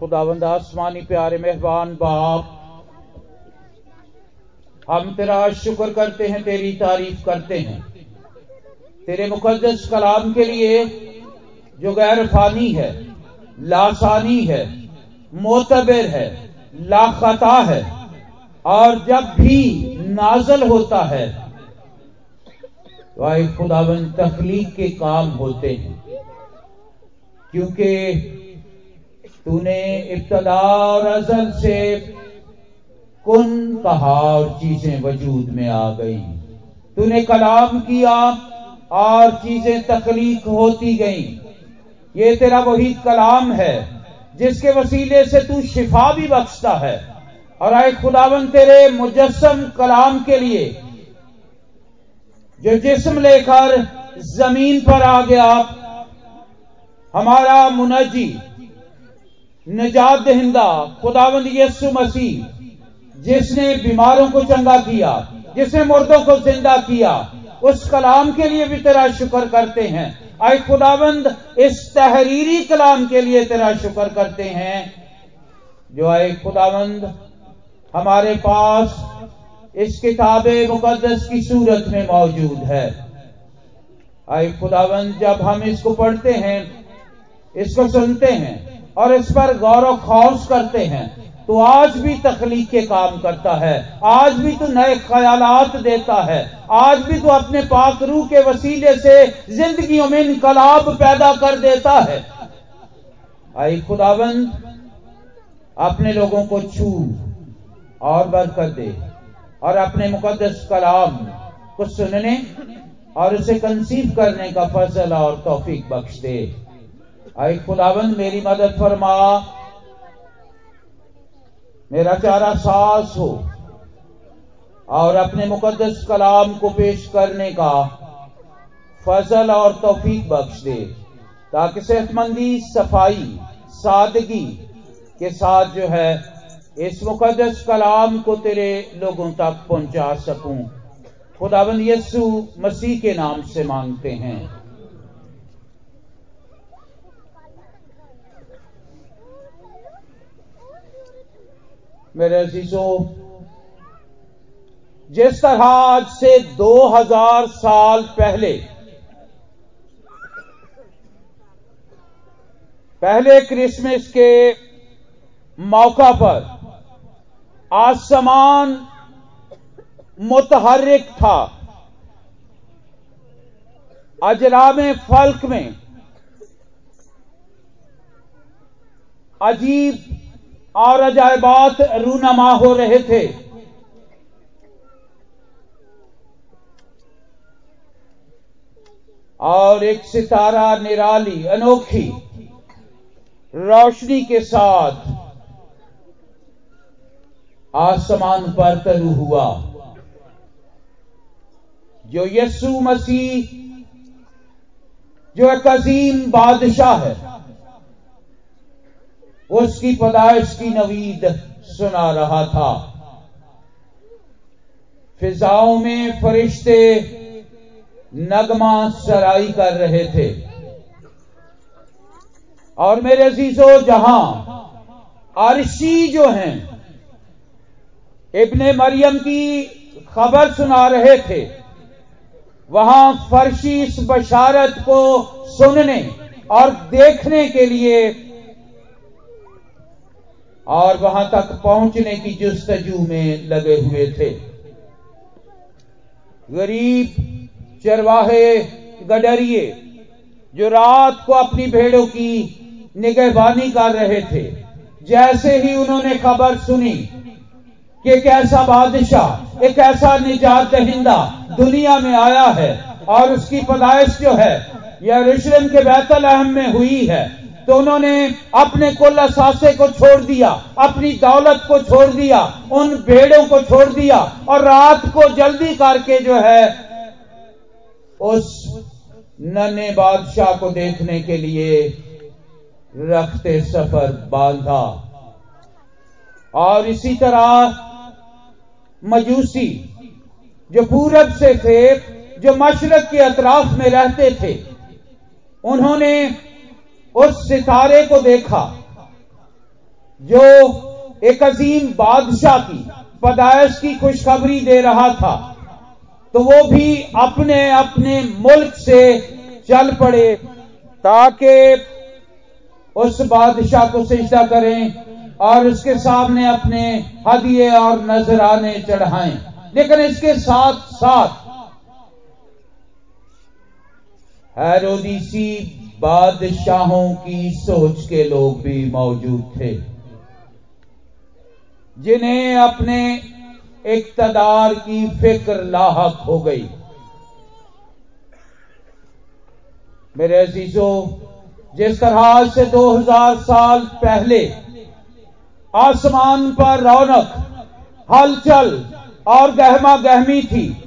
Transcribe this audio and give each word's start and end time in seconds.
खुदावंद 0.00 0.44
आसमानी 0.44 1.00
प्यारे 1.02 1.38
मेहरबान 1.38 1.94
बाप। 1.94 2.56
हम 4.90 5.14
तेरा 5.14 5.48
शुक्र 5.54 5.92
करते 5.92 6.26
हैं, 6.26 6.42
तेरी 6.42 6.72
तारीफ़ 6.72 7.24
करते 7.24 7.58
हैं। 7.58 7.80
तेरे 9.06 9.26
मुकद्दस 9.26 9.88
कलाम 9.90 10.32
के 10.32 10.44
लिए 10.44 10.84
जो 11.78 11.92
गैर 11.94 12.26
फानी 12.26 12.68
है, 12.72 12.90
लासानी 13.60 14.40
है, 14.44 14.62
मोतबर 15.34 16.06
है, 16.06 16.26
लाखता 16.80 17.52
है, 17.62 17.80
और 18.64 18.98
जब 19.06 19.34
भी 19.40 19.96
नाजल 20.08 20.68
होता 20.68 21.02
है 21.04 21.28
तो 23.16 23.24
आए 23.24 23.46
खुदावन 23.48 24.04
तखलीक 24.12 24.74
के 24.74 24.88
काम 24.88 25.28
होते 25.30 25.72
हैं। 25.74 26.02
क्योंकि 27.52 27.86
तूने 29.46 29.98
इब्तदा 30.10 30.60
और 30.60 31.06
अजल 31.06 31.50
से 31.52 31.96
कुन 33.24 33.76
कहा 33.76 34.12
और 34.12 34.48
चीज़ें 34.48 35.02
वजूद 35.02 35.48
में 35.48 35.68
आ 35.68 35.90
गई? 35.90 36.16
तूने 36.96 37.22
कलाम 37.22 37.80
किया, 37.80 38.38
और 38.92 39.30
चीज़ें 39.30 39.82
तखलीक 39.82 40.44
होती 40.44 40.94
गई। 40.96 41.22
ये 42.16 42.36
तेरा 42.36 42.60
वही 42.60 42.94
कलाम 42.94 43.52
है, 43.52 44.02
जिसके 44.36 44.70
वसीले 44.70 45.24
से 45.24 45.40
तू 45.40 45.62
शिफा 45.62 46.12
भी 46.12 46.26
बख्शता 46.28 46.72
है। 46.72 47.14
और 47.60 47.74
आए 47.74 47.92
खुदावन 47.92 48.46
तेरे 48.46 48.88
मुजस्म 48.90 49.70
कलाम 49.78 50.18
के 50.24 50.38
लिए, 50.38 50.82
जो 52.60 52.78
जिस्म 52.78 53.20
लेकर 53.20 53.76
ज़मीन 54.36 54.80
पर 54.80 55.02
आ 55.02 55.20
गया, 55.22 55.52
हमारा 57.14 57.68
मुनजी 57.68 58.26
निजात 59.68 60.20
दहिंदा, 60.20 60.98
खुदावंद 61.02 61.46
यसु 61.46 61.90
मसीह, 61.90 62.46
जिसने 63.20 63.76
बीमारों 63.76 64.30
को 64.30 64.44
चंगा 64.44 64.76
किया, 64.76 65.28
जिसने 65.56 65.84
मुर्दों 65.84 66.24
को 66.24 66.36
ज़िंदा 66.36 66.76
किया, 66.76 67.32
उस 67.62 67.90
कलाम 67.90 68.32
के 68.32 68.48
लिए 68.48 68.64
भी 68.64 68.76
तेरा 68.76 69.08
शुक्र 69.08 69.46
करते 69.48 69.82
हैं। 69.82 70.18
आए 70.42 70.58
खुदावंद, 70.58 71.36
इस 71.58 71.92
तहरीरी 71.94 72.64
कलाम 72.64 73.06
के 73.06 73.20
लिए 73.20 73.44
तेरा 73.44 73.74
शुक्र 73.74 74.08
करते 74.08 74.42
हैं। 74.42 74.92
जो 75.92 76.08
आए 76.08 76.32
खुदावंद, 76.32 77.14
हमारे 77.94 78.34
पास 78.34 79.06
इस 79.76 80.00
किताब 80.00 80.48
मुकदस 80.48 81.28
की 81.32 81.42
सूरत 81.42 81.84
में 81.88 82.06
मौजूद 82.06 82.58
है। 82.58 83.06
आए 84.30 84.52
खुदावंद, 84.52 85.18
जब 85.20 85.42
हम 85.42 85.62
इसको 85.62 85.92
पढ़ते 85.92 86.32
हैं, 86.32 86.84
इसको 87.56 87.88
सुनते 87.88 88.26
हैं 88.26 88.79
और 89.00 89.14
इस 89.14 89.30
पर 89.32 89.56
गौरव 89.58 89.96
खौस 89.96 90.46
करते 90.46 90.84
हैं। 90.86 91.08
तो 91.46 91.60
आज 91.60 91.96
भी 91.96 92.14
तखलीक 92.14 92.68
के 92.70 92.80
काम 92.82 93.16
करता 93.18 93.54
है। 93.54 94.00
आज 94.04 94.34
भी 94.34 94.52
तू 94.56 94.66
नए 94.66 94.94
ख्याल 94.98 95.80
देता 95.82 96.20
है। 96.22 96.40
आज 96.70 96.98
भी 97.02 97.18
तू 97.20 97.28
अपने 97.28 97.62
पाक 97.66 98.02
रूह 98.02 98.26
के 98.26 98.42
वसीले 98.42 98.94
से 98.96 99.26
जिंदगियों 99.50 100.08
में 100.08 100.18
इनकलाब 100.18 100.92
पैदा 100.94 101.32
कर 101.36 101.58
देता 101.58 101.98
है। 102.00 102.24
आई 103.58 103.80
खुदावंद, 103.80 104.52
अपने 105.76 106.12
लोगों 106.12 106.44
को 106.44 106.60
छू 106.68 106.92
और 108.02 108.28
बरकत 108.28 108.74
दे 108.76 108.94
और 109.62 109.76
अपने 109.76 110.08
मुकदस 110.08 110.66
कलाम 110.70 111.16
को 111.76 111.84
सुनने 111.88 112.40
और 113.16 113.34
उसे 113.36 113.54
कंसीव 113.54 114.12
करने 114.16 114.50
का 114.52 114.64
फजल 114.66 115.12
और 115.12 115.40
तौफीक 115.44 115.88
बख्श 115.88 116.18
दे। 116.18 116.36
आई 117.36 117.58
खुदावंद 117.58 118.16
मेरी 118.16 118.40
मदद 118.40 118.76
फरमा। 118.78 119.16
मेरा 121.90 122.14
चारा 122.14 122.52
सास 122.56 123.14
हो 123.18 123.28
और 124.88 125.16
अपने 125.16 125.46
मुकदस 125.46 126.04
कलाम 126.08 126.54
को 126.54 126.70
पेश 126.70 127.06
करने 127.06 127.50
का 127.52 127.72
फजल 129.02 129.50
और 129.50 129.72
तौफीक 129.72 130.28
बख्श 130.28 130.62
दे, 130.62 130.76
ताकि 131.52 131.80
सेहतमंदी, 131.80 132.60
सफ़ाई, 132.66 133.38
सादगी 133.74 134.44
के 135.20 135.30
साथ 135.30 135.74
जो 135.74 135.86
है 135.88 136.10
इस 136.78 137.02
मुकदस 137.02 137.64
कलाम 137.66 138.18
को 138.18 138.36
तेरे 138.38 138.70
लोगों 138.96 139.30
तक 139.32 139.64
पहुँचा 139.68 140.14
सकूँ। 140.20 140.58
खुदाबंद 141.40 141.80
यस्सु 141.80 142.48
मसीह 142.58 143.00
के 143.00 143.14
नाम 143.14 143.42
से 143.44 143.64
मांगते 143.64 144.10
हैं। 144.10 144.59
मेरे 152.14 152.36
अजीजों, 152.36 152.92
जिस 155.10 155.40
तरह 155.42 155.62
आज 155.62 156.06
से 156.10 156.38
2000 156.56 157.46
साल 157.48 158.02
पहले 158.18 158.52
पहले 163.02 163.40
क्रिसमस 163.40 164.08
के 164.16 164.30
मौका 165.58 166.10
पर 166.12 166.48
आसमान 167.72 168.74
मुतहरिक 170.20 171.10
था, 171.12 171.38
अजराम 174.22 174.80
फल्क 175.02 175.44
में 175.44 175.74
अजीब 179.40 180.19
और 180.76 181.00
अजायबात 181.00 181.80
रूनमा 181.80 182.52
हो 182.52 182.72
रहे 182.74 182.98
थे। 182.98 183.50
और 189.40 189.84
एक 189.84 190.04
सितारा 190.04 190.76
निराली, 190.76 191.44
अनोखी, 191.46 192.08
रोशनी 193.54 194.24
के 194.24 194.40
साथ 194.40 195.08
आसमान 197.74 198.52
पर 198.52 198.78
तरु 198.78 199.08
हुआ। 199.08 199.64
जो 202.06 202.26
यस्सु 202.26 202.80
मसीह, 202.80 203.56
जो 205.36 205.50
एक 205.52 205.66
अजीम 205.66 206.30
बादशाह 206.30 206.96
है 206.96 207.39
उसकी 209.50 209.94
पैदाइश 209.94 210.56
की 210.58 210.68
नवीद 210.70 211.24
सुना 211.64 212.10
रहा 212.12 212.44
था। 212.46 212.86
फिजाओं 215.20 215.78
में 215.78 216.20
फरिश्ते 216.22 216.76
नगमा 218.14 218.90
सराई 218.90 219.48
कर 219.48 219.72
रहे 219.72 220.04
थे। 220.04 220.50
और 222.78 223.00
मेरे 223.00 223.24
अजीजों, 223.24 223.82
जहाँ 223.82 224.46
अरशी 225.38 226.08
जो 226.08 226.28
हैं, 226.30 226.82
इब्ने 228.34 228.72
मरियम 228.72 229.18
की 229.18 229.62
खबर 230.08 230.52
सुना 230.52 230.86
रहे 230.86 231.18
थे, 231.18 231.50
वहाँ 232.70 233.28
फर्शी 233.30 233.82
इस 233.82 233.96
बशारत 234.00 234.74
को 234.78 235.22
सुनने 235.48 236.00
और 236.50 236.70
देखने 236.70 237.48
के 237.48 237.66
लिए 237.66 238.10
और 240.70 240.96
वहाँ 240.96 241.24
तक 241.24 241.60
पहुँचने 241.64 242.14
की 242.16 242.34
जुस्तजू 242.34 242.98
में 242.98 243.48
लगे 243.48 243.76
हुए 243.76 244.06
थे। 244.18 244.30
गरीब, 246.48 247.06
चरवाहे, 247.84 248.56
गडरिए, 249.02 249.66
जो 250.54 250.68
रात 250.68 251.22
को 251.26 251.32
अपनी 251.32 251.66
भेड़ों 251.66 252.06
की 252.06 252.92
निगहबानी 252.96 253.70
कर 253.70 253.92
रहे 253.92 254.20
थे, 254.22 254.42
जैसे 255.06 255.56
ही 255.62 255.74
उन्होंने 255.74 256.14
खबर 256.14 256.56
सुनी 256.58 256.94
कि 258.04 258.12
एक 258.12 258.26
ऐसा 258.26 258.62
बादशाह, 258.62 259.64
एक 259.66 259.78
ऐसा 259.78 260.16
निजात 260.18 260.70
दहिंदा 260.72 261.16
दुनिया 261.58 261.98
में 261.98 262.14
आया 262.14 262.46
है 262.46 262.72
और 263.08 263.32
उसकी 263.32 263.60
पदाइश 263.60 264.18
जो 264.20 264.34
है 264.34 264.54
यह 265.02 265.18
रुशरम 265.18 265.68
के 265.68 265.84
बैतल 265.84 266.24
अहम 266.24 266.54
में 266.54 266.72
हुई 266.72 267.06
है 267.06 267.39
तो 267.66 267.76
उन्होंने 267.76 268.26
अपने 268.54 268.92
कुल 268.94 269.18
असासे 269.18 269.72
को 269.72 269.88
छोड़ 269.88 270.20
दिया, 270.20 270.50
अपनी 270.78 271.12
दौलत 271.12 271.64
को 271.68 271.78
छोड़ 271.78 272.06
दिया, 272.06 272.40
उन 272.72 272.94
भेड़ों 272.94 273.46
को 273.46 273.60
छोड़ 273.62 273.88
दिया, 273.88 274.18
और 274.48 274.64
रात 274.64 275.06
को 275.06 275.28
जल्दी 275.28 275.74
करके 275.74 276.18
जो 276.18 276.34
है, 276.34 276.64
उस 278.20 278.48
नन्हे 279.40 279.90
बादशाह 279.92 280.56
को 280.56 280.70
देखने 280.70 281.20
के 281.20 281.36
लिए 281.36 281.86
रखते 282.94 283.60
सफ़र 283.60 284.12
बांधा। 284.30 284.82
और 286.54 286.86
इसी 286.86 287.14
तरह 287.14 287.76
मजूसी 289.04 289.68
जो 290.70 290.82
पूरब 290.82 291.32
से 291.32 291.54
थे, 291.54 291.96
जो 292.40 292.54
मशरक 292.54 293.08
के 293.10 293.18
अतराफ 293.18 293.72
में 293.72 293.88
रहते 293.90 294.30
थे, 294.42 294.52
उन्होंने 295.64 296.12
उस 297.14 297.48
सितारे 297.48 298.02
को 298.06 298.20
देखा 298.22 298.62
जो 300.20 300.42
एक 301.24 301.42
अजीम 301.42 301.86
बादशाह 301.94 302.58
की, 302.58 302.78
पैदाइश 303.22 303.78
की 303.78 303.94
खुशखबरी 303.94 304.60
दे 304.60 304.80
रहा 304.80 305.08
था 305.14 305.34
तो 306.34 306.40
वो 306.40 306.62
भी 306.68 306.94
अपने 307.18 307.70
अपने 307.70 308.20
मुल्क 308.38 308.74
से 308.76 309.02
चल 309.68 309.92
पड़े 309.92 310.34
ताकि 311.04 311.54
उस 312.96 313.20
बादशाह 313.20 313.86
को 313.88 314.04
सिजदा 314.04 314.42
करें 314.46 315.36
और 315.40 315.66
उसके 315.66 315.98
सामने 315.98 316.46
अपने 316.48 316.82
हदिये 317.28 317.70
और 317.70 318.00
नजराने 318.04 318.72
चढ़ाएँ। 318.88 319.38
लेकिन 319.74 320.00
इसके 320.00 320.34
साथ 320.34 320.80
साथ 320.94 321.28
हैरोदीसी 324.56 325.48
बादशाहों 326.00 327.14
की 327.14 327.50
सोच 327.50 328.08
के 328.08 328.24
लोग 328.24 328.60
भी 328.62 328.90
मौजूद 328.90 329.52
थे। 329.56 329.74
जिन्हें 331.98 332.54
अपने 332.56 333.16
इकतदार 333.86 334.74
की 334.74 335.06
फ़िक्र 335.08 335.62
लाक 335.64 336.24
हो 336.26 336.40
गई। 336.40 336.70
मेरे 340.16 340.36
अजीजों, 340.36 341.06
जिस 341.74 342.00
तरह 342.00 342.48
से 342.50 342.66
2000 342.66 343.36
साल 343.36 343.80
पहले 343.80 344.54
आसमान 345.74 346.52
पर 346.52 346.80
रौनक, 346.80 347.28
हलचल 348.14 348.88
और 349.26 349.50
गहमा 349.50 349.96
गहमी 349.96 350.42
थी, 350.42 350.82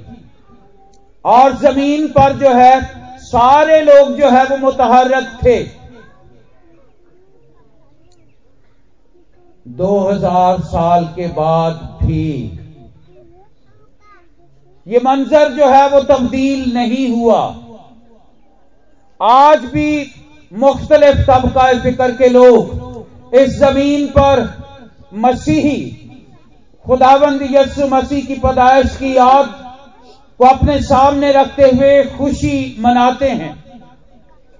और 1.24 1.56
ज़मीन 1.56 2.08
पर 2.08 2.32
जो 2.32 2.54
है 2.54 3.03
सारे 3.34 3.80
लोग 3.82 4.16
जो 4.16 4.30
है 4.30 4.44
वो 4.46 4.56
मुतहरक 4.56 5.38
थे। 5.44 5.62
2000 9.66 10.60
साल 10.64 11.04
के 11.16 11.26
बाद 11.34 11.74
भी 12.02 12.26
ये 14.86 14.98
मंजर 15.00 15.52
जो 15.52 15.68
है 15.68 15.88
वो 15.90 16.00
तब्दील 16.04 16.72
नहीं 16.74 17.08
हुआ। 17.10 17.40
आज 19.20 19.64
भी 19.66 19.88
मुख्तलिफ़ 20.52 21.20
तबका 21.28 21.72
फ़िक्र 21.82 22.10
के 22.12 22.28
लोग 22.28 23.34
इस 23.34 23.58
ज़मीन 23.58 24.06
पर 24.08 24.42
मसीही 25.18 25.80
खुदाबंद 26.84 27.42
यसु 27.50 27.86
मसीह 27.88 28.26
की 28.26 28.34
पैदाइश 28.40 28.96
की 28.96 29.16
याद 29.16 29.63
को 30.38 30.44
अपने 30.44 30.80
सामने 30.82 31.32
रखते 31.32 31.62
हुए 31.62 32.04
खुशी 32.04 32.76
मनाते 32.80 33.28
हैं। 33.28 33.52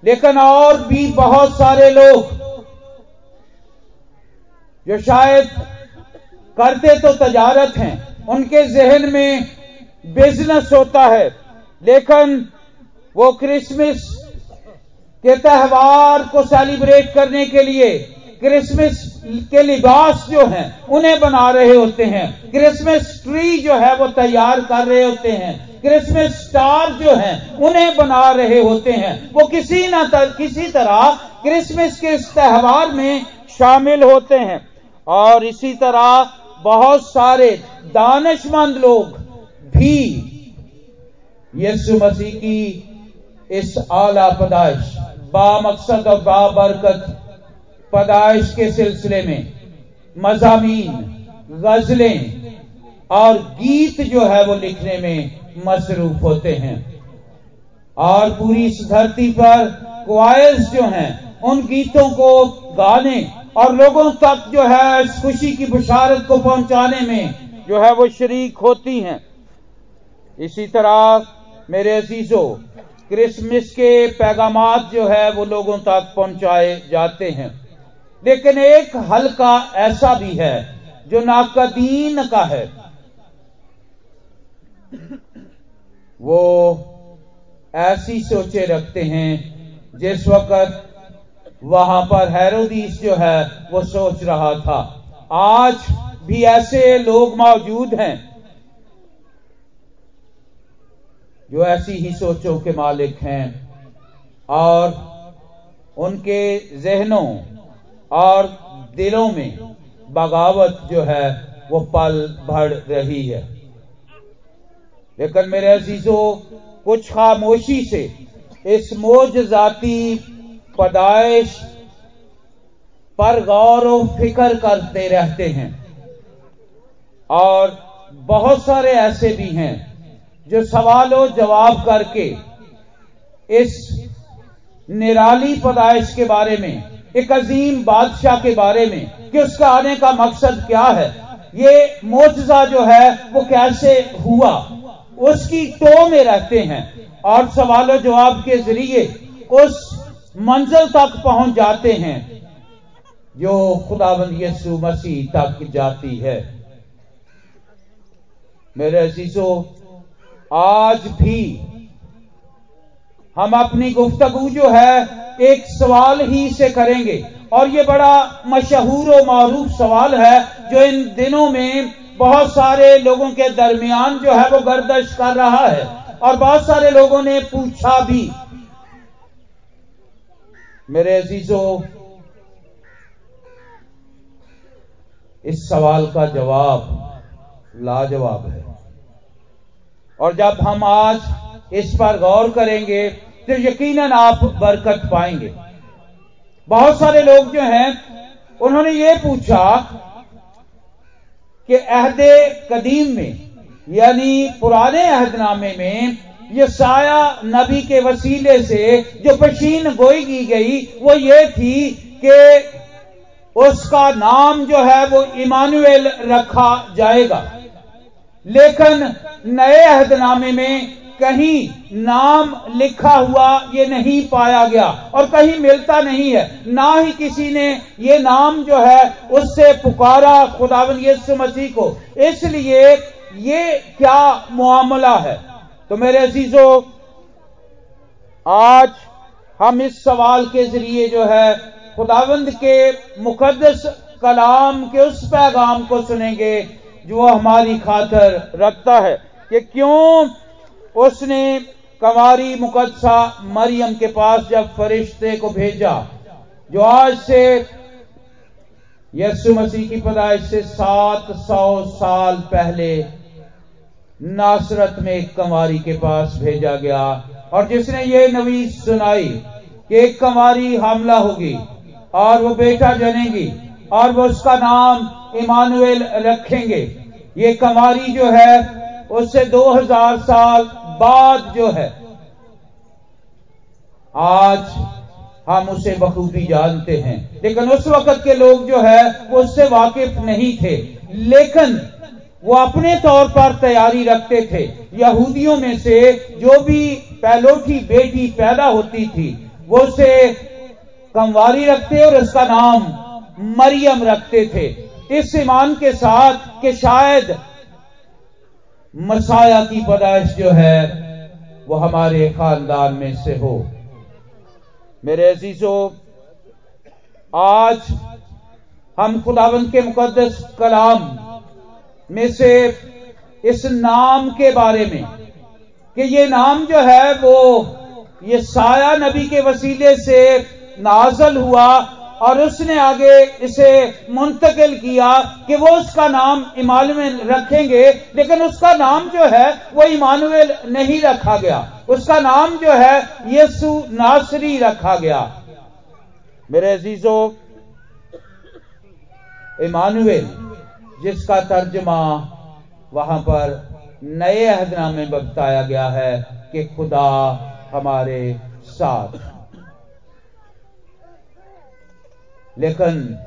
लेकिन 0.05 0.39
और 0.39 0.81
भी 0.87 1.07
बहुत 1.07 1.55
सारे 1.59 1.91
लोग 1.91 2.33
जो 4.87 4.99
शायद 5.03 5.49
करते 6.57 6.99
तो 7.01 7.13
तजारत 7.15 7.77
हैं, 7.77 8.27
उनके 8.27 8.67
जहन 8.67 9.13
में 9.13 9.47
बिज़नेस 10.07 10.73
होता 10.73 11.07
है। 11.07 11.29
लेकिन 11.83 12.49
वो 13.17 13.33
क्रिसमस 13.33 14.03
के 15.25 15.37
त्यौहार 15.37 16.23
को 16.23 16.43
सेलिब्रेट 16.43 17.13
करने 17.15 17.47
के 17.47 17.63
लिए 17.63 18.14
क्रिसमस 18.45 19.23
के 19.51 19.63
लिबास 19.63 20.27
जो 20.31 20.47
हैं 20.47 20.87
उन्हें 20.87 21.21
बना 21.21 21.51
रहे 21.51 21.75
होते 21.75 22.05
हैं। 22.05 22.51
क्रिसमस 22.51 23.23
ट्री 23.25 23.59
जो 23.59 23.75
है 23.75 23.95
वो 23.97 24.09
तैयार 24.09 24.61
कर 24.61 24.87
रहे 24.87 25.05
होते 25.05 25.33
हैं। 25.33 25.81
क्रिसमस 25.81 26.35
स्टार 26.41 26.93
जो 26.93 27.15
हैं 27.15 27.57
उन्हें 27.57 27.97
बना 27.97 28.31
रहे 28.31 28.61
होते 28.61 28.93
हैं। 28.93 29.33
वो 29.33 29.47
किसी 29.47 29.89
ना 29.89 30.05
तर, 30.05 30.27
किसी 30.27 30.67
तरह 30.69 31.11
क्रिसमस 31.43 32.01
के 32.01 32.09
इस 32.09 32.35
त्यौहार 32.35 32.93
में 32.93 33.27
शामिल 33.59 34.03
होते 34.03 34.35
हैं। 34.35 34.69
और 35.07 35.45
इसी 35.45 35.75
तरह 35.75 36.31
बहुत 36.63 37.07
सारे 37.07 37.51
दानशमंद 37.95 38.77
लोग 38.77 39.19
भी 39.77 39.99
यीशु 41.55 41.99
मसीह 42.05 42.35
की 42.35 42.59
इस 43.51 43.75
आला 43.93 44.29
पदाइश 44.31 44.97
बामकसद 45.33 46.07
और 46.07 46.21
बाबरकत 46.21 47.21
पैदाइश 47.95 48.55
के 48.55 48.71
सिलसिले 48.73 49.23
में 49.23 49.53
मजामीन, 50.17 50.93
गजलें 51.51 52.19
और 53.11 53.39
गीत 53.39 54.01
जो 54.01 54.25
है 54.27 54.45
वो 54.47 54.55
लिखने 54.55 54.99
में 54.99 55.41
मसरूफ 55.67 56.23
होते 56.23 56.55
हैं। 56.55 56.77
और 57.97 58.31
पूरी 58.31 58.67
इस 58.67 58.89
धरती 58.91 59.31
पर 59.31 59.65
क्वायर्स 60.07 60.73
जो 60.73 60.83
हैं, 60.83 61.41
उन 61.41 61.67
गीतों 61.67 62.09
को 62.11 62.45
गाने 62.73 63.31
और 63.57 63.75
लोगों 63.75 64.11
तक 64.11 64.51
जो 64.53 64.63
है 64.63 65.03
इस 65.05 65.21
खुशी 65.23 65.53
की 65.53 65.67
बुशारत 65.67 66.25
को 66.29 66.39
पहुँचाने 66.39 67.01
में 67.01 67.35
जो 67.69 67.83
है 67.83 67.93
वो 67.95 68.09
शरीक 68.09 68.59
होती 68.59 69.01
हैं। 69.01 69.21
इसी 70.39 70.67
तरह 70.67 71.27
मेरे 71.71 71.97
अजीजों, 71.97 72.49
क्रिसमस 73.09 73.71
के 73.71 74.07
पैगाम 74.07 74.55
जो 74.93 75.09
है 75.09 75.31
वो 75.33 75.45
लोगों 75.45 75.79
तक 75.79 76.13
पहुँचाए 76.17 76.81
जाते 76.91 77.31
हैं। 77.31 77.64
लेकिन 78.25 78.59
एक 78.59 78.97
हल्का 79.13 79.57
ऐसा 79.79 80.15
भी 80.15 80.35
है 80.35 80.55
जो 81.09 81.21
नाकदीन 81.21 82.27
का 82.29 82.45
है। 82.45 82.65
वो 86.21 86.41
ऐसी 87.75 88.21
सोचे 88.21 88.65
रखते 88.67 89.03
हैं 89.03 89.99
जिस 89.99 90.27
वक्त 90.29 90.81
वहाँ 91.65 92.05
पर 92.07 92.29
हैरोदीस 92.29 93.01
जो 93.03 93.15
है, 93.15 93.69
वो 93.73 93.83
सोच 93.85 94.23
रहा 94.25 94.53
था। 94.61 94.81
आज 95.33 95.87
भी 96.27 96.43
ऐसे 96.43 96.99
लोग 96.99 97.37
मौजूद 97.37 97.95
हैं 97.95 98.15
जो 101.51 101.65
ऐसी 101.65 101.93
ही 101.93 102.15
सोचों 102.15 102.59
के 102.61 102.73
मालिक 102.73 103.23
हैं 103.23 103.47
और 104.49 104.93
उनके 105.97 106.59
जहनों 106.81 107.27
और 108.15 108.47
दिलों 108.97 109.29
में 109.29 109.59
बगावत 110.09 110.81
जो 110.85 111.03
है, 111.03 111.31
वो 111.71 111.81
पल 111.95 112.17
भर 112.47 112.71
रही 112.89 113.27
है। 113.27 113.43
लेकिन 115.19 115.49
मेरे 115.49 115.69
अजीजों, 115.69 116.37
कुछ 116.87 117.13
खामोशी 117.13 117.85
से 117.85 118.03
इस 118.67 118.93
मोज 118.99 119.37
जाती 119.39 120.15
पदाइश 120.79 121.61
पर 123.19 123.45
गौर 123.45 123.87
व 123.87 124.07
फ़िक्र 124.07 124.59
करते 124.59 125.09
रहते 125.09 125.49
हैं। 125.49 125.73
और 127.31 127.77
बहुत 128.13 128.65
सारे 128.65 128.93
ऐसे 128.93 129.33
भी 129.33 129.49
हैं 129.51 129.75
जो 130.49 130.65
सवालों 130.65 131.27
जवाब 131.29 131.85
करके 131.85 132.27
इस 133.49 133.77
निराली 134.89 135.55
पदाइश 135.61 136.15
के 136.15 136.25
बारे 136.25 136.57
में 136.57 136.83
एक 137.15 137.33
अजीम 137.33 137.83
बादशाह 137.85 138.41
के 138.41 138.55
बारे 138.55 138.87
में 138.87 139.31
कि 139.31 139.39
उसका 139.39 139.69
आने 139.69 139.95
का 139.97 140.13
मकसद 140.13 140.65
क्या 140.67 140.83
है। 140.83 141.09
ये 141.55 142.01
मोजा 142.05 142.65
जो 142.65 142.85
है, 142.85 143.11
वो 143.33 143.41
कैसे 143.41 143.93
हुआ? 144.25 144.53
उसकी 145.19 145.67
टो 145.73 146.07
में 146.09 146.23
रहते 146.25 146.61
हैं 146.61 146.83
और 147.25 147.49
सवालों 147.49 147.99
जवाब 147.99 148.43
के 148.45 148.57
ज़रिए 148.59 149.05
उस 149.53 149.77
मंजिल 150.41 150.87
तक 150.89 151.21
पहुँच 151.25 151.55
जाते 151.55 151.93
हैं 151.95 152.17
जो 153.35 153.55
खुदाबंद 153.89 154.43
यसु 154.43 154.79
मसीह 154.79 155.27
तक 155.33 155.63
जाती 155.71 156.17
है। 156.17 156.37
मेरे 158.77 158.99
अजीजों, 158.99 159.63
आज 160.51 161.07
भी 161.13 161.41
हम 163.39 163.51
अपनी 163.53 163.91
गुफ्तगु 163.91 164.51
जो 164.51 164.69
है, 164.69 165.03
एक 165.41 165.65
सवाल 165.67 166.21
ही 166.21 166.51
से 166.51 166.71
करेंगे। 166.71 167.27
और 167.53 167.69
ये 167.69 167.83
बड़ा 167.83 168.43
मशहूर 168.47 169.15
और 169.15 169.27
मारूफ 169.27 169.69
सवाल 169.69 170.15
है, 170.15 170.45
जो 170.71 170.83
इन 170.83 171.15
दिनों 171.15 171.51
में 171.51 171.95
बहुत 172.19 172.51
सारे 172.51 172.99
लोगों 172.99 173.31
के 173.31 173.49
दरमियान 173.49 174.19
जो 174.19 174.33
है, 174.33 174.51
वो 174.51 174.61
गर्दश 174.61 175.17
कर 175.17 175.35
रहा 175.35 175.67
है। 175.67 176.05
और 176.23 176.37
बहुत 176.37 176.67
सारे 176.67 176.91
लोगों 176.91 177.23
ने 177.23 177.41
पूछा 177.41 178.01
भी। 178.01 178.33
मेरे 180.91 181.23
अजीजों, 181.23 181.83
इस 185.45 185.69
सवाल 185.69 186.07
का 186.07 186.27
जवाब 186.27 187.11
लाजवाब 187.77 188.49
है। 188.49 188.65
और 190.21 190.35
जब 190.35 190.57
हम 190.69 190.85
आज 190.85 191.21
इस 191.71 191.95
पर 191.95 192.19
गौर 192.19 192.51
करेंगे 192.51 193.09
तो 193.49 193.53
यकीनन 193.61 194.13
आप 194.13 194.45
बरकत 194.61 195.09
पाएँगे। 195.13 195.53
बहुत 196.69 196.99
सारे 196.99 197.23
लोग 197.23 197.53
जो 197.53 197.63
हैं, 197.63 197.89
उन्होंने 198.61 198.91
ये 198.91 199.15
पूछा 199.17 199.65
कि 201.69 201.75
अहदे 201.77 202.69
कदीम 202.73 203.15
में, 203.17 203.51
यानी 203.89 204.51
पुराने 204.61 205.05
अहदनामे 205.05 205.75
में 205.79 206.17
ये 206.53 206.67
साया 206.67 207.41
नबी 207.45 207.83
के 207.83 208.01
वसीले 208.01 208.63
से 208.63 209.01
जो 209.25 209.37
पशीन 209.37 209.95
गोई 209.95 210.25
की 210.25 210.45
गई, 210.47 210.81
वो 211.03 211.15
ये 211.15 211.47
थी 211.49 211.91
कि 212.25 212.81
उसका 213.57 214.11
नाम 214.11 214.65
जो 214.65 214.85
है 214.85 215.07
वो 215.07 215.23
इमानुएल 215.43 216.11
रखा 216.25 216.95
जाएगा। 216.97 217.43
लेकिन 218.47 219.15
नए 219.55 219.85
अहदनामे 219.85 220.53
में 220.53 221.04
कहीं 221.21 221.69
नाम 221.99 222.55
लिखा 222.77 223.11
हुआ 223.11 223.49
ये 223.75 223.87
नहीं 223.87 224.21
पाया 224.29 224.65
गया 224.69 224.87
और 225.15 225.27
कहीं 225.31 225.59
मिलता 225.61 226.01
नहीं 226.01 226.31
है। 226.33 226.45
ना 226.69 226.93
ही 226.93 227.13
किसी 227.13 227.51
ने 227.53 227.69
ये 228.01 228.19
नाम 228.21 228.63
जो 228.65 228.79
है 228.79 229.05
उससे 229.33 229.73
पुकारा 229.83 230.45
खुदावन 230.49 230.99
यीशु 231.01 231.37
मसीह 231.37 231.69
को। 231.73 231.91
इसलिए 232.21 232.93
ये 233.41 233.73
क्या 233.99 234.49
मामला 234.53 235.15
है? 235.19 235.37
तो 235.91 235.97
मेरे 235.97 236.19
अजीजों, 236.19 236.83
आज 238.47 238.91
हम 239.61 239.81
इस 239.83 240.03
सवाल 240.05 240.47
के 240.47 240.67
ज़रिए 240.67 241.09
जो 241.09 241.25
है 241.25 241.57
खुदावंद 241.97 242.51
के 242.55 242.91
मुकदस 243.23 243.83
कलाम 244.23 244.83
के 244.85 245.01
उस 245.01 245.25
पैगाम 245.27 245.85
को 245.87 246.01
सुनेंगे 246.03 246.61
जो 247.07 247.27
हमारी 247.27 247.79
खातर 247.79 248.51
रखता 248.57 248.99
है 249.01 249.15
कि 249.51 249.61
क्यों 249.63 250.27
उसने 250.95 251.59
कमारी 252.03 252.55
मुकदसा 252.55 253.17
मरियम 253.55 253.95
के 253.95 254.07
पास 254.07 254.49
जब 254.51 254.69
फरिश्ते 254.77 255.37
को 255.37 255.51
भेजा, 255.51 255.95
जो 256.71 256.81
आज 256.81 257.19
से 257.19 257.45
यसु 259.15 259.55
मसीह 259.55 259.89
की 259.89 260.01
पदाइश 260.01 260.43
से 260.51 260.61
सात 260.63 261.27
सौ 261.39 261.85
साल 261.89 262.37
पहले 262.53 262.97
नासरत 264.21 264.97
में 265.03 265.13
एक 265.13 265.35
कंवारी 265.37 265.79
के 265.79 265.93
पास 265.99 266.39
भेजा 266.43 266.75
गया 266.77 267.05
और 267.53 267.69
जिसने 267.69 268.03
ये 268.03 268.27
नवीस 268.29 268.85
सुनाई 268.85 269.29
कि 269.89 269.97
एक 269.97 270.19
कंवारी 270.21 270.77
हमला 270.77 271.17
होगी 271.19 271.55
और 272.15 272.43
वो 272.43 272.55
बेटा 272.55 272.93
जनेगी 272.95 273.51
और 273.93 274.13
वो 274.13 274.25
उसका 274.25 274.57
नाम 274.59 275.39
इमानुएल 275.39 276.03
रखेंगे। 276.27 276.83
ये 277.37 277.53
कंवारी 277.55 278.13
जो 278.13 278.31
है, 278.31 278.83
उससे 279.11 279.45
2000 279.45 280.19
साल 280.21 280.69
बाद 280.99 281.53
जो 281.57 281.71
है, 281.71 282.05
आज 284.17 284.59
हम 285.49 285.69
उसे 285.69 285.97
बखूबी 285.99 286.47
जानते 286.47 286.97
हैं। 286.97 287.41
लेकिन 287.45 287.71
उस 287.71 287.87
वक्त 287.87 288.21
के 288.25 288.35
लोग 288.35 288.69
जो 288.69 288.83
है, 288.83 289.27
वो 289.31 289.43
उससे 289.43 289.65
वाकिफ 289.65 290.19
नहीं 290.19 290.59
थे। 290.59 290.77
लेकिन 291.15 291.91
वो 292.45 292.55
अपने 292.55 292.97
तौर 292.97 293.29
पर 293.29 293.55
तैयारी 293.55 294.05
रखते 294.05 294.49
थे। 294.53 294.65
यहूदियों 294.99 295.57
में 295.57 295.79
से 295.79 296.13
जो 296.41 296.61
भी 296.61 296.95
पहलोठी 297.23 297.79
बेटी 297.81 298.27
पैदा 298.27 298.65
होती 298.65 299.07
थी, 299.07 299.51
वो 299.69 299.79
उसे 299.79 300.33
कमवारी 301.15 301.65
रखते 301.65 302.05
और 302.05 302.17
उसका 302.17 302.45
नाम 302.45 302.83
मरियम 303.41 304.03
रखते 304.03 304.51
थे। 304.55 304.95
इस 305.19 305.35
ईमान 305.37 305.75
के 305.75 305.93
साथ 305.93 306.33
कि 306.63 306.73
शायद 306.73 307.39
मसाया 308.97 309.65
की 309.65 309.81
पैदाइश 309.81 310.35
जो 310.35 310.51
है, 310.51 310.85
वो 311.69 311.77
हमारे 311.77 312.31
खानदान 312.31 312.95
में 312.95 313.17
से 313.17 313.37
हो। 313.37 313.67
मेरे 315.05 315.31
अजीजों, 315.31 315.91
आज 317.35 317.79
हम 319.01 319.23
खुदावंत 319.23 319.73
के 319.73 319.83
मुकदस 319.83 320.55
कलाम 320.59 321.19
में 322.11 322.33
से 322.33 322.79
इस 323.45 323.67
नाम 323.67 324.31
के 324.31 324.51
बारे 324.51 324.87
में, 324.87 325.05
कि 325.97 326.03
ये 326.03 326.29
नाम 326.29 326.67
जो 326.67 326.81
है, 326.81 327.15
वो 327.15 327.77
ये 328.25 328.43
साया 328.43 328.97
नबी 328.97 329.29
के 329.29 329.41
वसीले 329.41 329.97
से 329.97 330.39
नाजल 330.79 331.37
हुआ 331.37 331.81
और 332.25 332.41
उसने 332.41 332.79
आगे 332.79 333.23
इसे 333.43 333.71
मुंतकिल 334.11 334.79
किया 334.79 335.13
कि 335.47 335.57
वो 335.57 335.71
उसका 335.71 336.09
नाम 336.09 336.45
इमानुएल 336.59 337.21
रखेंगे, 337.29 337.85
लेकिन 338.17 338.43
उसका 338.43 338.73
नाम 338.75 339.09
जो 339.09 339.25
है 339.29 339.49
वो 339.75 339.83
इमानुएल 339.83 340.55
नहीं 340.69 341.01
रखा 341.03 341.37
गया। 341.37 341.59
उसका 341.89 342.19
नाम 342.21 342.57
जो 342.59 342.73
है 342.73 342.99
यीशु 343.27 343.73
नासरी 343.93 344.57
रखा 344.59 344.97
गया। 344.97 345.21
मेरे 346.51 346.73
अजीजों, 346.73 347.31
इमानुएल, 349.65 350.29
जिसका 351.03 351.41
तर्जमा 351.41 352.01
वहाँ 352.93 353.19
पर 353.21 353.63
नए 354.03 354.45
अहदनामे 354.47 354.97
में 354.97 355.11
बताया 355.11 355.63
गया 355.63 355.89
है 355.89 356.13
कि 356.53 356.65
खुदा 356.67 357.07
हमारे 357.73 358.41
साथ। 358.67 359.34
लेकिन 362.57 363.19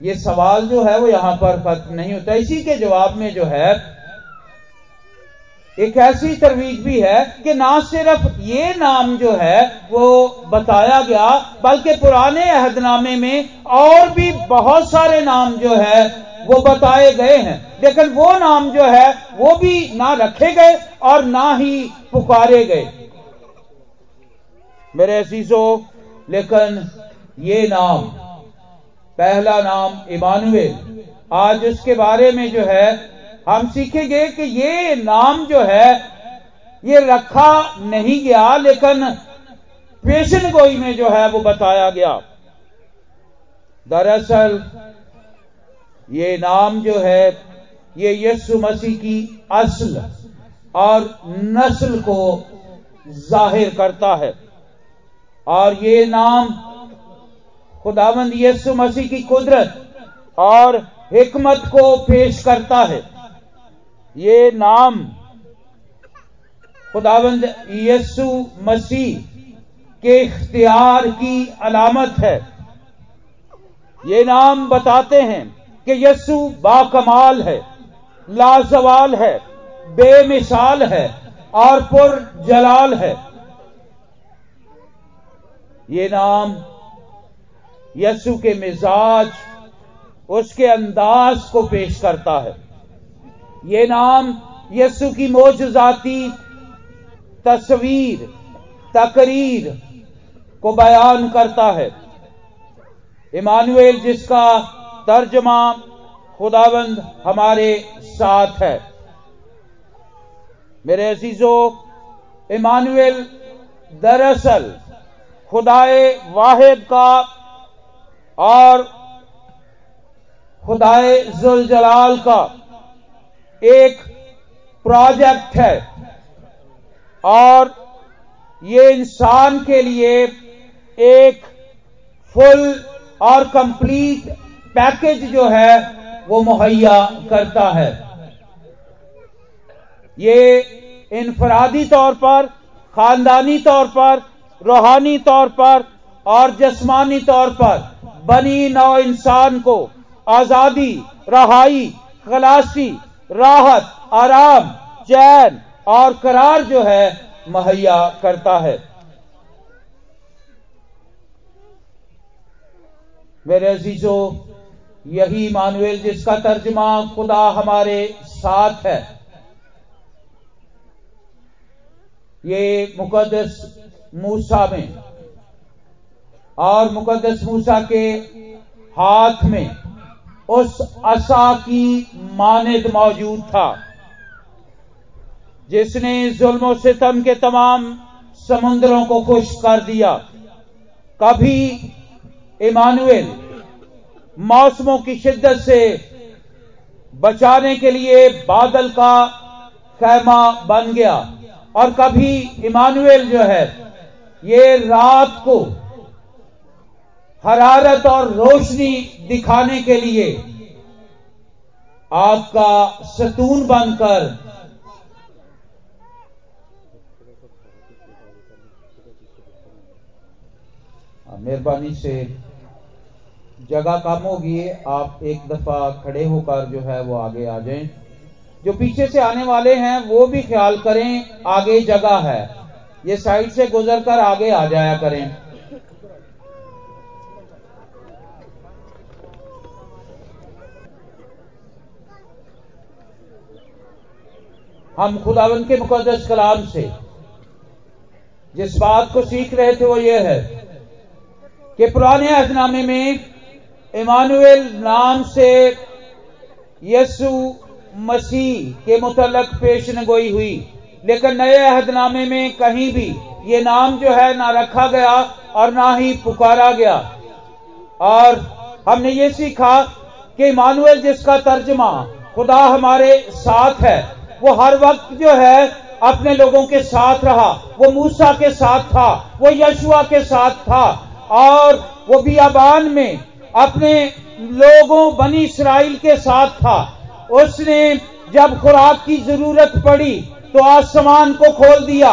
ये 0.00 0.14
सवाल 0.14 0.66
जो 0.66 0.84
है 0.84 0.98
वो 0.98 1.08
यहाँ 1.08 1.34
पर 1.36 1.60
खत्म 1.60 1.94
नहीं 1.94 2.12
होता। 2.12 2.34
इसी 2.34 2.62
के 2.64 2.76
जवाब 2.76 3.16
में 3.16 3.32
जो 3.34 3.44
है, 3.44 3.94
एक 5.78 5.96
ऐसी 5.96 6.34
तरवीज 6.36 6.80
भी 6.80 7.00
है 7.00 7.24
कि 7.44 7.54
ना 7.54 7.78
सिर्फ़ 7.80 8.26
ये 8.40 8.74
नाम 8.74 9.16
जो 9.16 9.32
है 9.32 9.86
वो 9.90 10.28
बताया 10.46 11.00
गया, 11.00 11.28
बल्कि 11.62 11.94
पुराने 11.94 12.50
अहदनामे 12.50 13.16
में 13.16 13.48
और 13.66 14.10
भी 14.10 14.30
बहुत 14.48 14.90
सारे 14.90 15.20
नाम 15.20 15.56
जो 15.56 15.74
है 15.74 16.06
वो 16.46 16.60
बताए 16.62 17.12
गए 17.12 17.36
हैं। 17.36 17.56
लेकिन 17.82 18.10
वो 18.10 18.32
नाम 18.38 18.70
जो 18.70 18.84
है, 18.84 19.08
वो 19.34 19.54
भी 19.56 19.92
ना 19.94 20.12
रखे 20.14 20.52
गए 20.52 20.78
और 21.02 21.24
ना 21.24 21.54
ही 21.56 21.90
पुकारे 22.12 22.64
गए। 22.64 22.88
मेरे 24.94 25.18
अजीजों, 25.18 25.78
लेकिन 26.28 26.90
ये 27.38 27.66
नाम 27.68 28.02
पहला 29.18 29.60
नाम 29.62 29.92
इमानुएल। 30.10 31.04
आज 31.32 31.64
उसके 31.64 31.94
बारे 31.94 32.32
में 32.32 32.52
जो 32.52 32.60
है, 32.60 33.10
हम 33.48 33.70
सीखेंगे 33.70 34.28
कि 34.28 34.42
ये 34.42 34.94
नाम 34.94 35.46
जो 35.46 35.62
है, 35.62 35.94
ये 36.84 37.00
रखा 37.00 37.76
नहीं 37.78 38.24
गया, 38.24 38.56
लेकिन 38.56 39.10
पेशन 40.04 40.50
गोई 40.50 40.76
में 40.76 40.96
जो 40.96 41.10
है 41.10 41.28
वो 41.28 41.40
बताया 41.40 41.90
गया। 41.90 42.22
दरअसल, 43.88 44.64
ये 46.10 46.36
नाम 46.36 46.80
जो 46.80 46.98
है, 46.98 47.30
ये 47.96 48.28
यस्सु 48.28 48.58
मसीह 48.58 48.96
की 48.96 49.46
असल 49.52 50.10
और 50.74 51.18
नस्ल 51.26 52.00
को 52.00 52.46
ज़ाहिर 53.08 53.74
करता 53.76 54.14
है। 54.16 54.34
और 55.46 55.74
ये 55.74 56.06
नाम 56.06 56.48
खुदावंद 57.84 58.32
यस्सु 58.36 58.74
मसीह 58.74 59.08
की 59.08 59.22
कुदरत 59.22 59.74
और 60.38 60.76
हिकमत 61.12 61.62
को 61.66 61.96
पेश 62.04 62.42
करता 62.44 62.78
है। 62.84 63.02
ये 64.16 64.50
नाम 64.54 65.04
खुदावंद 66.92 67.44
यस्सु 67.70 68.24
मसीह 68.62 69.18
के 70.04 70.18
इख्तियार 70.20 71.08
की 71.12 71.36
अलामत 71.62 72.18
है। 72.18 72.36
ये 74.02 74.24
नाम 74.24 74.68
बताते 74.68 75.20
हैं 75.22 75.44
कि 75.86 76.04
यस्सु 76.06 76.38
बाकमाल 76.60 77.42
है, 77.42 77.60
लाजवाल 78.28 79.14
है, 79.14 79.34
बेमिसाल 79.88 80.82
है 80.82 81.06
और 81.54 81.82
पुर 81.84 82.10
जलाल 82.46 82.94
है। 82.94 83.16
ये 85.88 86.08
नाम 86.08 86.52
यस्सु 87.96 88.36
के 88.36 88.54
मिजाज 88.54 89.30
उसके 90.28 90.66
अंदाज 90.66 91.42
को 91.42 91.62
पेश 91.62 92.00
करता 92.00 92.38
है। 92.40 92.56
ये 93.66 93.86
नाम 93.86 94.38
यस्सु 94.72 95.10
की 95.10 95.28
मोजाती 95.28 96.30
तस्वीर, 97.44 98.18
तकरीर 98.96 99.82
को 100.62 100.72
बयान 100.72 101.28
करता 101.28 101.70
है। 101.72 101.90
इमानुएल, 103.34 104.00
जिसका 104.00 104.58
तर्जमा 105.06 105.72
खुदाबंद 106.38 107.20
हमारे 107.24 107.84
साथ 108.02 108.62
है। 108.62 108.94
मेरे 110.86 111.10
अजीजों, 111.10 111.70
इमानुएल 112.50 113.26
दरअसल 114.02 114.72
खुदाए 115.50 116.32
वाहिद 116.32 116.78
का 116.78 117.08
और 118.38 118.82
खुदाए 120.66 121.18
जुल 121.24 121.66
जलाल 121.68 122.16
का 122.18 122.42
एक 123.62 123.98
प्रोजेक्ट 124.84 125.56
है। 125.56 125.88
और 127.24 127.74
ये 128.62 128.90
इंसान 128.92 129.58
के 129.64 129.82
लिए 129.82 130.24
एक 130.98 131.42
फुल 132.36 132.84
और 133.20 133.44
कंप्लीट 133.44 134.28
पैकेज 134.74 135.24
जो 135.32 135.48
है, 135.48 135.78
वो 136.28 136.42
मुहैया 136.42 137.04
करता 137.30 137.68
है। 137.70 137.90
ये 140.18 140.60
इनफरादी 141.12 141.84
तौर 141.84 142.14
पर, 142.14 142.46
खानदानी 142.94 143.58
तौर 143.58 143.86
पर, 143.86 144.22
रूहानी 144.62 145.18
तौर 145.18 145.48
पर 145.48 145.84
और 146.26 146.50
जस्मानी 146.50 147.20
तौर 147.20 147.50
पर 147.50 147.93
बनी 148.24 148.68
नौ 148.68 148.98
इंसान 148.98 149.60
को 149.60 149.76
आज़ादी, 150.26 150.92
रहाई, 151.28 151.86
खलासी, 152.26 152.88
राहत, 153.30 153.92
आराम, 154.12 154.70
चैन 155.04 155.60
और 155.86 156.14
करार 156.14 156.62
जो 156.62 156.82
है, 156.82 157.20
मुहैया 157.48 158.08
करता 158.22 158.58
है। 158.58 158.76
मेरे 163.46 163.66
अजीजों, 163.66 164.20
यही 165.06 165.48
मानवेल 165.52 165.98
जिसका 166.02 166.36
तर्जमा 166.38 166.88
खुदा 167.14 167.42
हमारे 167.50 168.14
साथ 168.24 168.86
है। 168.86 169.00
ये 172.44 172.94
मुकदस 172.98 173.60
मूसा 174.14 174.66
में 174.66 174.94
और 176.58 176.90
मुकदस 176.92 177.40
मूसा 177.44 177.80
के 177.82 178.08
हाथ 178.96 179.44
में 179.44 179.70
उस 180.48 180.78
असा 181.04 181.52
की 181.58 182.06
मानद 182.32 182.90
मौजूद 182.94 183.40
था, 183.40 183.68
जिसने 185.70 186.30
जुल्म 186.30 186.74
सितम 186.78 187.22
के 187.22 187.34
तमाम 187.36 187.92
समुद्रों 188.48 189.04
को 189.04 189.20
खुश 189.22 189.52
कर 189.62 189.80
दिया। 189.82 190.12
कभी 191.20 191.60
इमानुएल 192.60 193.32
मौसमों 194.38 194.98
की 194.98 195.18
शिद्दत 195.18 195.60
से 195.60 195.80
बचाने 197.14 197.74
के 197.76 197.90
लिए 197.90 198.28
बादल 198.48 198.88
का 198.90 199.26
खैमा 200.00 200.50
बन 200.66 200.92
गया, 200.92 201.16
और 201.74 201.90
कभी 201.92 202.36
इमानुएल 202.64 203.28
जो 203.30 203.42
है, 203.42 203.64
ये 204.42 204.76
रात 204.78 205.40
को 205.44 205.58
हरारत 207.46 208.06
और 208.06 208.32
रोशनी 208.32 208.94
दिखाने 209.28 209.82
के 209.82 210.00
लिए 210.00 210.32
आपका 212.12 212.98
सतून 213.02 213.66
बनकर 213.66 214.32
मेहरबानी 221.38 221.94
से 221.94 222.14
जगह 223.70 223.96
कम 223.96 224.22
होगी। 224.22 224.68
आप 224.86 225.22
एक 225.22 225.48
दफ़ा 225.48 225.90
खड़े 226.04 226.24
होकर 226.24 226.64
जो 226.64 226.80
है 226.80 227.00
वो 227.02 227.14
आगे 227.14 227.46
आ 227.46 227.58
जाएँ। 227.58 227.88
जो 228.64 228.72
पीछे 228.72 229.06
से 229.06 229.20
आने 229.20 229.44
वाले 229.44 229.74
हैं, 229.74 229.98
वो 230.00 230.26
भी 230.26 230.42
ख्याल 230.42 230.76
करें, 230.76 231.24
आगे 231.46 231.80
जगह 231.80 232.28
है। 232.28 232.50
ये 233.04 233.16
साइड 233.16 233.50
से 233.50 233.66
गुजरकर 233.66 234.18
आगे 234.18 234.50
आ 234.50 234.66
जाया 234.66 234.96
करें। 234.96 235.43
हम 244.98 245.18
खुदावन 245.18 245.64
के 245.64 245.76
मुकदस 245.76 246.26
कलाम 246.28 246.66
से 246.66 246.90
जिस 248.54 248.76
बात 248.76 249.08
को 249.12 249.22
सीख 249.22 249.54
रहे 249.54 249.74
थे 249.76 249.84
वो 249.84 249.96
ये 249.96 250.18
है 250.18 250.38
कि 251.78 251.86
पुराने 251.90 252.28
अहदनामे 252.28 252.82
में 252.82 253.20
इमानुएल 253.94 254.62
नाम 254.74 255.22
से 255.24 255.50
यसु 256.82 257.54
मसीह 257.96 258.70
के 258.86 259.00
मुतलक 259.00 259.54
पेश 259.54 259.90
गोई 260.04 260.30
हुई। 260.32 260.54
लेकिन 261.04 261.36
नए 261.42 261.56
अहदनामे 261.56 262.24
में 262.26 262.56
कहीं 262.56 262.92
भी 262.92 263.08
ये 263.46 263.60
नाम 263.62 263.98
जो 263.98 264.10
है 264.10 264.36
ना 264.36 264.50
रखा 264.50 264.86
गया 264.86 265.12
और 265.54 265.72
ना 265.72 265.94
ही 265.96 266.12
पुकारा 266.24 266.70
गया। 266.72 266.96
और 268.00 268.38
हमने 268.88 269.10
ये 269.10 269.30
सीखा 269.32 269.80
कि 270.38 270.48
इमानुएल 270.48 271.00
जिसका 271.02 271.38
तर्जमा 271.40 271.90
खुदा 272.34 272.56
हमारे 272.56 273.18
साथ 273.30 273.82
है 273.82 273.98
वो 274.44 274.54
हर 274.54 274.76
वक्त 274.78 275.12
जो 275.12 275.34
है 275.34 275.66
अपने 276.02 276.34
लोगों 276.34 276.62
के 276.66 276.82
साथ 276.82 277.24
रहा। 277.24 277.48
वो 277.78 277.90
मूसा 277.92 278.32
के 278.32 278.50
साथ 278.50 278.80
था, 278.84 279.08
वो 279.40 279.50
यशुआ 279.50 280.02
के 280.02 280.24
साथ 280.24 280.50
था। 280.50 280.86
और 281.30 281.76
वो 282.08 282.20
बियाबान 282.22 282.88
में 282.90 283.18
अपने 283.56 284.04
लोगों, 284.40 285.16
बनी 285.16 285.44
इसराइल 285.44 285.94
के 285.96 286.16
साथ 286.16 286.48
था। 286.58 286.76
उसने 287.32 287.96
जब 288.32 288.60
खुराक 288.60 289.02
की 289.06 289.16
ज़रूरत 289.16 289.72
पड़ी 289.84 290.14
तो 290.54 290.62
आसमान 290.64 291.32
को 291.32 291.50
खोल 291.52 291.84
दिया। 291.86 292.12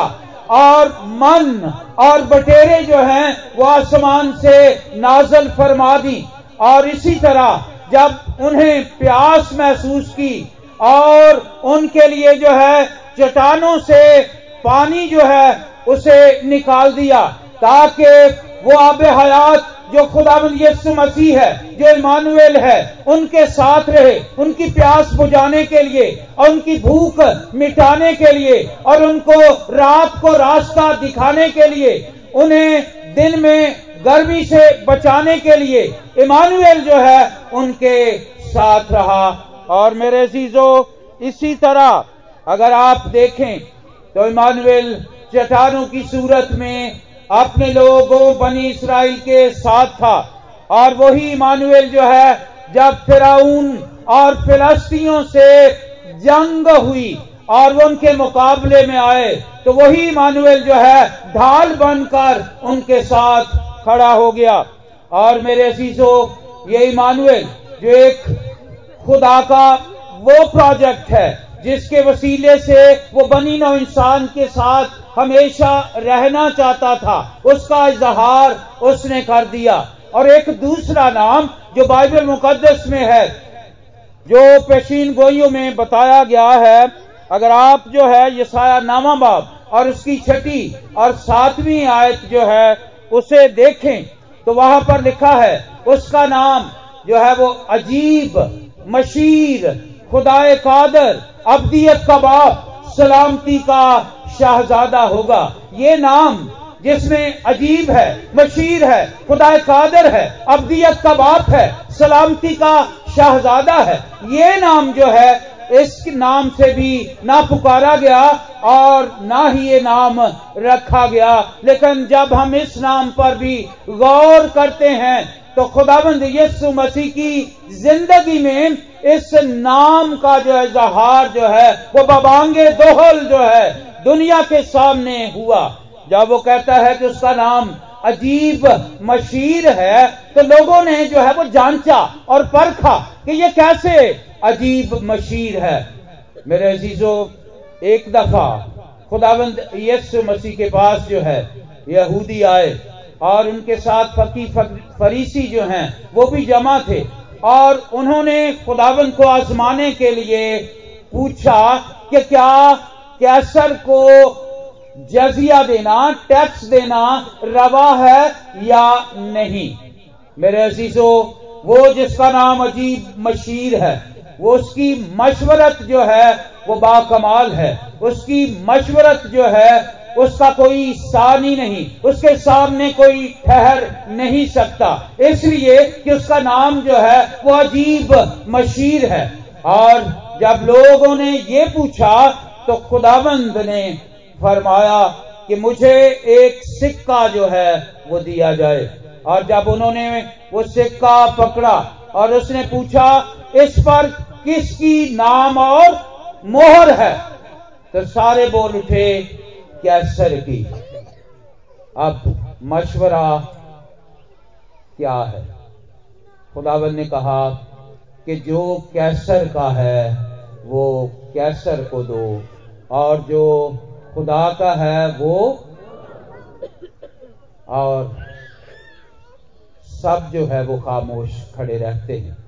और 0.50 0.88
मन 1.06 1.74
और 2.00 2.22
बटेरे 2.22 2.84
जो 2.84 2.98
हैं, 2.98 3.52
वो 3.58 3.66
आसमान 3.66 4.32
से 4.38 4.74
नाजल 4.96 5.50
फरमा 5.50 5.98
दी। 5.98 6.26
और 6.60 6.88
इसी 6.90 7.16
तरह 7.16 7.64
जब 7.92 8.36
उन्हें 8.42 8.84
प्यास 9.00 9.50
महसूस 9.54 10.10
की 10.10 10.52
और 10.82 11.62
उनके 11.64 12.08
लिए 12.08 12.34
जो 12.34 12.52
है, 12.52 12.86
चट्टानों 13.20 13.80
से 13.80 14.22
पानी 14.64 15.08
जो 15.08 15.22
है, 15.22 15.66
उसे 15.88 16.42
निकाल 16.44 16.92
दिया, 16.92 17.26
ताकि 17.64 18.06
वो 18.64 18.78
आब 18.78 19.02
हयात 19.02 19.78
जो 19.94 20.06
खुदा 20.06 20.50
यसु 20.62 20.94
मसीह 20.94 21.42
है, 21.42 21.76
जो 21.76 21.90
इमानुएल 21.90 22.58
है, 22.58 23.04
उनके 23.08 23.46
साथ 23.46 23.90
रहे, 23.90 24.22
उनकी 24.40 24.72
प्यास 24.72 25.14
बुझाने 25.14 25.64
के 25.66 25.84
लिए, 25.84 26.26
और 26.38 26.50
उनकी 26.50 26.78
भूख 26.78 27.20
मिटाने 27.56 28.14
के 28.14 28.32
लिए, 28.32 28.70
और 28.86 29.04
उनको 29.04 29.42
रात 29.74 30.22
को 30.22 30.34
रास्ता 30.34 30.94
दिखाने 30.94 31.50
के 31.50 31.68
लिए, 31.68 32.14
उन्हें 32.36 32.84
दिन 33.16 33.40
में 33.40 33.76
गर्मी 34.06 34.46
से 34.46 34.86
बचाने 34.86 35.38
के 35.40 35.56
लिए, 35.56 36.00
इमानुएल 36.18 36.82
जो 36.82 36.96
है, 36.96 37.32
उनके 37.54 38.18
साथ 38.42 38.92
रहा। 38.92 39.48
और 39.72 39.94
मेरे 39.94 40.28
चीज़ों 40.28 40.84
इसी 41.22 41.54
तरह 41.58 42.04
अगर 42.48 42.72
आप 42.74 43.08
देखें 43.10 43.60
तो 44.16 44.28
इमानुएल 44.28 44.94
चट्टानों 45.34 45.86
की 45.88 46.02
सूरत 46.06 46.48
में 46.54 47.02
अपने 47.32 47.72
लोगों 47.74 48.38
बनी 48.38 48.70
इसराइल 48.70 49.16
के 49.20 49.50
साथ 49.52 49.94
था। 49.96 50.18
और 50.70 50.94
वही 50.96 51.32
इमानुएल 51.32 51.90
जो 51.90 52.02
है, 52.04 52.34
जब 52.74 52.98
फिराउन 53.06 53.78
और 54.10 54.36
फिलस्तियों 54.46 55.24
से 55.26 55.70
जंग 56.20 56.68
हुई 56.70 57.18
और 57.50 57.74
वो 57.74 57.88
उनके 57.88 58.16
मुकाबले 58.18 58.86
में 58.88 58.98
आए 58.98 59.34
तो 59.66 59.74
वही 59.74 60.08
इमानुएल 60.10 60.64
जो 60.64 60.74
है, 60.76 61.08
ढाल 61.34 61.76
बनकर 61.76 62.44
उनके 62.64 63.02
साथ 63.04 63.58
खड़ा 63.86 64.12
हो 64.12 64.32
गया। 64.32 64.64
और 65.12 65.42
मेरे 65.42 65.64
अजीजों, 65.64 66.28
ये 66.72 66.86
इमानुएल 66.86 67.48
जो 67.82 67.90
एक 67.98 68.24
खुदा 69.06 69.40
का 69.42 69.74
वो 70.22 70.46
प्रोजेक्ट 70.48 71.10
है, 71.12 71.30
जिसके 71.64 72.02
वसीले 72.02 72.58
से 72.60 72.92
वो 73.14 73.26
बनी 73.28 73.58
नो 73.58 73.76
इंसान 73.76 74.26
के 74.28 74.48
साथ 74.48 74.86
हमेशा 75.16 75.80
रहना 75.98 76.50
चाहता 76.50 76.96
था। 76.96 77.42
उसका 77.46 77.88
इजहार 77.88 78.56
उसने 78.84 79.22
कर 79.22 79.46
दिया। 79.46 79.76
और 80.16 80.30
एक 80.30 80.50
दूसरा 80.62 81.10
नाम 81.10 81.50
जो 81.76 81.86
बाइबल 81.88 82.26
मुकदस 82.26 82.84
में 82.88 83.04
है, 83.04 83.28
जो 84.28 84.60
पेशीन 84.62 85.14
गोइयों 85.14 85.50
में 85.50 85.76
बताया 85.76 86.24
गया 86.24 86.50
है, 86.50 86.92
अगर 87.32 87.52
आप 87.52 87.84
जो 87.88 88.08
है 88.08 88.40
यसाया 88.40 88.80
नामा 88.82 89.16
बाब 89.16 89.50
और 89.72 89.90
उसकी 89.90 90.18
छठी 90.18 90.76
और 90.98 91.14
सातवीं 91.18 91.86
आयत 91.88 92.22
जो 92.32 92.46
है 92.46 92.78
उसे 93.12 93.48
देखें 93.50 94.04
तो 94.48 94.54
वहाँ 94.54 94.82
पर 94.82 95.02
लिखा 95.02 95.32
है, 95.34 95.66
उसका 95.88 96.26
नाम 96.28 96.70
जो 97.08 97.18
है 97.18 97.34
वो 97.36 97.48
अजीब 97.70 98.38
मशीर 98.88 99.92
खुदाए 100.12 100.56
कादर, 100.56 101.22
अब्दियत 101.48 102.02
का 102.08 102.18
बाप, 102.18 102.84
सलामती 102.98 103.58
का 103.60 104.00
शाहजादा 104.40 105.02
होगा। 105.02 105.56
ये 105.74 105.98
नाम 105.98 106.50
जिसमें 106.84 107.44
अजीब 107.44 107.92
है, 107.92 108.30
मशीर 108.36 108.84
है 108.86 109.14
खुदा 109.28 109.58
कादर 109.58 110.14
है, 110.16 110.46
अब्दियत 110.50 111.02
का 111.02 111.14
बाप 111.14 111.50
है, 111.50 111.76
सलामती 111.92 112.56
का 112.56 112.84
शाहजादा 113.16 113.74
है। 113.74 114.04
ये 114.26 114.58
नाम 114.58 114.92
जो 114.92 115.08
है, 115.08 115.52
इस 115.72 116.04
नाम 116.08 116.50
से 116.50 116.74
भी 116.74 117.18
ना 117.26 117.42
पुकारा 117.42 117.96
गया 117.96 118.22
और 118.64 119.20
ना 119.22 119.48
ही 119.48 119.68
ये 119.70 119.80
नाम 119.80 120.22
रखा 120.58 121.08
गया। 121.08 121.54
लेकिन 121.66 122.06
जब 122.06 122.34
हम 122.34 122.56
इस 122.56 122.78
नाम 122.78 123.10
पर 123.10 123.36
भी 123.36 123.70
गौर 123.90 124.48
करते 124.48 124.90
हैं 124.90 125.41
तो 125.56 125.66
खुदाबंद 125.68 126.24
यीशु 126.26 126.72
मसीह 126.72 127.08
की 127.10 127.32
ज़िंदगी 127.74 128.38
में 128.40 128.78
इस 129.14 129.34
नाम 129.44 130.16
का 130.18 130.38
जो 130.40 130.54
है 130.54 130.66
इजहार 130.66 131.28
जो 131.30 131.48
है, 131.48 131.72
वो 131.96 132.04
बबांगे 132.06 132.70
दोहल 132.72 133.20
जो 133.22 133.38
है, 133.40 133.70
दुनिया 134.04 134.42
के 134.44 134.62
सामने 134.64 135.26
हुआ। 135.32 135.64
जब 136.10 136.30
वो 136.30 136.38
कहता 136.40 136.76
है 136.78 136.94
कि 136.96 137.06
उसका 137.06 137.34
नाम 137.36 137.70
अजीब 138.06 138.66
मशीर 139.02 139.68
है 139.70 140.08
तो 140.36 140.42
लोगों 140.44 140.82
ने 140.84 141.06
जो 141.06 141.20
है 141.20 141.34
वो 141.34 141.44
जांचा 141.46 141.98
और 142.30 142.46
परखा 142.48 142.98
कि 143.26 143.32
ये 143.34 143.50
कैसे 143.52 143.98
अजीब 144.44 144.94
मशीर 145.04 145.58
है। 145.64 145.80
मेरे 146.48 146.72
अजीजों, 146.72 147.28
एक 147.84 148.12
दफ़ा 148.12 148.48
खुदाबंद 149.10 149.60
यस्सु 149.76 150.22
मसीह 150.24 150.56
के 150.56 150.70
पास 150.70 151.08
जो 151.10 151.20
है, 151.22 151.40
यहूदी 151.90 152.42
आए। 152.44 152.70
और 153.22 153.48
उनके 153.48 153.76
साथ 153.76 154.06
फकी 154.06 154.46
फरीसी 155.00 155.48
जो 155.48 155.64
हैं, 155.64 156.10
वो 156.14 156.28
भी 156.28 156.46
जमा 156.46 156.80
थे। 156.80 157.22
और 157.44 157.90
उन्होंने 157.94 158.54
खुदावन 158.54 159.12
को 159.12 159.24
आजमाने 159.24 159.92
के 159.92 160.12
लिए 160.12 160.58
पूछा 161.12 161.78
कि 162.10 162.22
क्या 162.22 162.74
कैसर 163.20 163.74
को 163.74 164.08
जजिया 164.98 165.64
देना, 165.64 166.12
टैक्स 166.30 166.64
देना 166.64 167.28
रवा 167.44 167.96
है 167.96 168.34
या 168.64 169.06
नहीं? 169.16 169.78
मेरे 170.40 170.62
अजीजो, 170.62 171.38
वो 171.66 171.94
जिसका 171.94 172.32
नाम 172.32 172.64
अजीब 172.64 173.14
मशीर 173.18 173.84
है, 173.84 174.16
वो 174.40 174.56
उसकी 174.56 175.16
मशवरत 175.16 175.78
जो 175.82 176.04
है, 176.04 176.46
वो 176.68 176.76
बाकमाल 176.76 177.52
है। 177.52 177.80
उसकी 178.02 178.66
मशवरत 178.70 179.24
जो 179.26 179.44
है 179.48 180.01
उसका 180.18 180.50
कोई 180.50 180.94
सानी 180.94 181.56
नहीं, 181.56 181.86
उसके 182.04 182.36
सामने 182.38 182.90
कोई 182.94 183.28
ठहर 183.46 183.84
नहीं 184.10 184.46
सकता। 184.48 184.90
इसलिए 185.20 185.78
कि 186.04 186.12
उसका 186.12 186.40
नाम 186.40 186.80
जो 186.82 186.98
है, 186.98 187.42
वो 187.46 187.54
अजीब 187.54 188.14
मशीर 188.50 189.06
है। 189.06 189.26
और 189.66 190.02
जब 190.42 190.66
लोगों 190.66 191.16
ने 191.16 191.32
ये 191.32 191.66
पूछा 191.68 192.30
तो 192.68 192.76
खुदाबंद 192.90 193.58
ने 193.58 193.84
फरमाया 194.40 195.04
कि 195.48 195.56
मुझे 195.56 195.94
एक 196.30 196.60
सिक्का 196.66 197.28
जो 197.28 197.48
है, 197.48 197.94
वो 198.08 198.20
दिया 198.20 198.54
जाए। 198.56 198.90
और 199.26 199.44
जब 199.44 199.68
उन्होंने 199.68 200.10
वो 200.54 200.64
सिक्का 200.64 201.26
पकड़ा 201.32 201.78
और 202.16 202.34
उसने 202.34 202.64
पूछा, 202.64 203.08
इस 203.56 203.80
पर 203.80 204.08
किसकी 204.46 205.16
नाम 205.16 205.58
और 205.58 206.42
मोहर 206.46 206.90
है? 206.92 207.14
तो 207.94 208.06
सारे 208.06 208.48
बोल 208.50 208.76
उठे 208.76 209.08
कैसर 209.84 210.40
की? 210.40 210.64
अब 211.98 212.36
मशवरा 212.64 213.40
क्या 214.98 215.14
है? 215.14 215.56
खुदावन 216.54 216.96
ने 216.96 217.06
कहा 217.06 217.50
कि 218.26 218.36
जो 218.36 218.82
कैसर 218.94 219.48
का 219.54 219.70
है, 219.70 220.18
वो 220.66 221.12
कैसर 221.34 221.84
को 221.84 222.04
दो, 222.04 222.44
और 222.92 223.20
जो 223.20 223.76
खुदा 224.14 224.52
का 224.60 224.74
है, 224.74 225.18
वो 225.18 225.60
और 227.68 228.18
सब 229.84 230.30
जो 230.34 230.46
है, 230.46 230.64
वो 230.64 230.78
खामोश 230.78 231.54
खड़े 231.56 231.78
रहते 231.78 232.18
हैं। 232.18 232.41